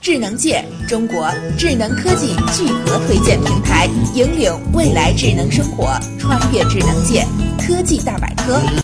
[0.00, 7.26] 智能界，中国智能科技聚合推荐平台，引领未来智能生活，穿越智能界，
[7.58, 8.34] 科技大百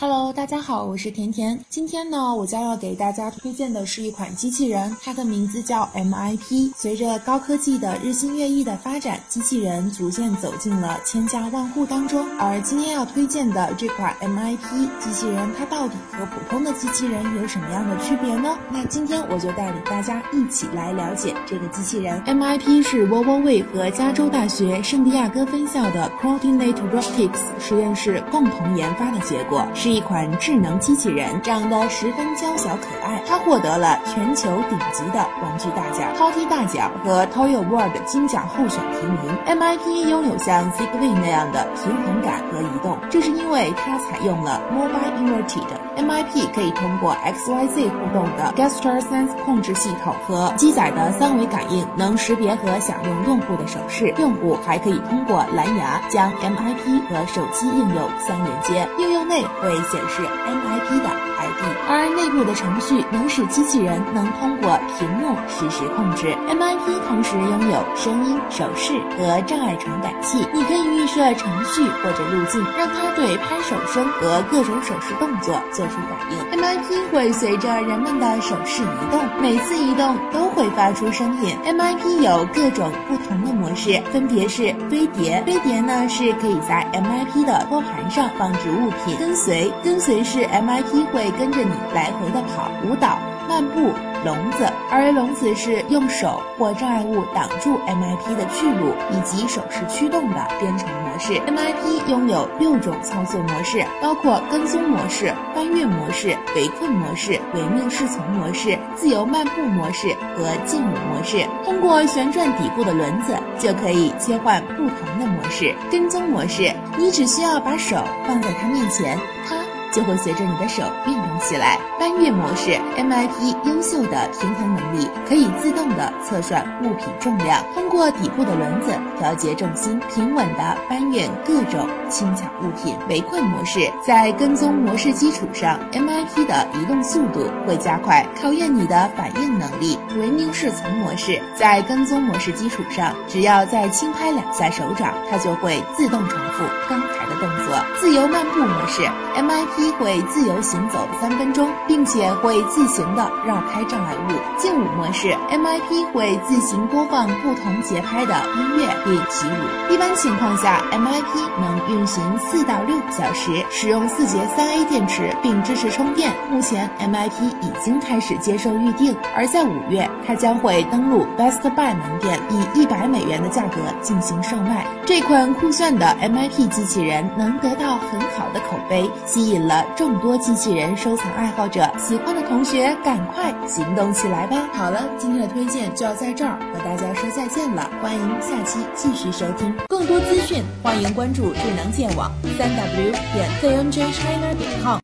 [0.00, 1.58] Hello，大家好，我是甜甜。
[1.68, 6.72] 今天呢，我将要给大家推荐的是一款机器人，它的名字叫 MIP。
[6.76, 12.24] 随着高科技的日新月异的发展，机器人逐渐走进了千家万户当中。
[12.38, 18.56] 而今天要推荐的这款 MIP 机器人，它到底和普通的机器人有什么样的区别呢？
[18.70, 21.14] 那今天我就带领大家一起来了。
[21.16, 33.22] 解这个机器人，MIP 是 Volvo 和加州大学圣地亚哥分校的 Coordinate Robotics 实验室共同研发的结果，是一款智能机器人，长得十分娇小可爱。
[33.28, 39.36] 它获得了全球顶级的玩具大奖 Toti 大奖和 Toy Award 金奖候选提名。
[39.46, 45.64] MIP 拥有像 Zigbee 那样的平衡感和移动，这是因为它采用了 Mobile Inverted。
[45.96, 54.14] MIP 可以通过 XYZ 互动的 Gesture Sense 控制系统和机载的三维感应，能识别和响应用户的手势。
[54.18, 61.08] 用户还可以通过蓝牙将 MIP 和手机应用相连接，应用内会显示 MIP 的
[62.26, 66.26] 内部的程序能使机器人能通过屏幕实时控制。
[66.48, 75.86] MIP 同时拥有声音、手势和障碍传感器，你可以预设程序或者路径，让它对拍手声和各种手势动作做。
[75.86, 81.56] 出反应，MIP 会随着人们的手势移动，每次移动都会发出声音。
[81.64, 85.40] MIP 有各种不同的模式，分别是飞碟。
[85.46, 89.16] 飞碟呢是可以在 MIP 的托盘上放置物品。
[89.16, 93.92] 跟随，跟随是 MIP 会跟着你来回的跑、舞蹈、漫步。
[94.24, 101.34] 笼子，而笼子是用手或障碍物挡住 MIP 的去路，以及手势驱动的编程模式。
[101.46, 111.46] MIP 拥有六种操作模式，包括跟踪模式、搬运模式、围困模式、唯命是从模式、自由漫步模式和劲舞模式。
[111.64, 115.72] 通过旋转底部的轮子，就可以切换不同的模式。
[115.88, 119.16] 跟踪模式，你只需要把手放在它面前，
[119.48, 119.65] 它。
[119.96, 121.78] 就会随着你的手运动起来。
[121.98, 132.94] 搬运模式，MIP 优秀的平衡能力可以自动的测算物品重量，通过底部的轮子调节重心，平稳的搬运各种轻巧物品。
[133.08, 139.98] 围困模式在跟踪模式基础上，MIP 的移动速度会加快，考验你的反应能力。
[140.18, 147.76] 唯命是从模式在跟踪模式基础上，只要再轻拍两下手掌，它就会自动重复刚才的动作。
[147.98, 149.00] 自由漫步模式
[149.34, 149.85] ，MIP。
[149.92, 154.32] 会自由行走三分钟，并且会自行的绕开障碍物。
[154.58, 159.92] 劲舞模式，MIP 会自行播放不同节拍的音乐并起舞。
[159.92, 166.32] 一般情况下，MIP 能运行四到六个小时，使用四节三 A 电池，并支持充电。
[166.50, 174.86] 目前，MIP 已经开始接受预定，而在五月，它将会登陆 Best Buy 门店，以一百美元的价格进行售卖。
[175.04, 179.75] 这款酷炫的 MIP 机器人能得到很好的口碑，吸引了。
[179.96, 184.68] 众多机器人收藏爱好者，喜欢的同学赶快行动起来吧！
[184.72, 194.94] 好了，今天的推荐就要在这儿和大家说再见了，欢迎下期继续收听更多资讯，欢迎关注智能界网三 w 点 c n j china 点 com。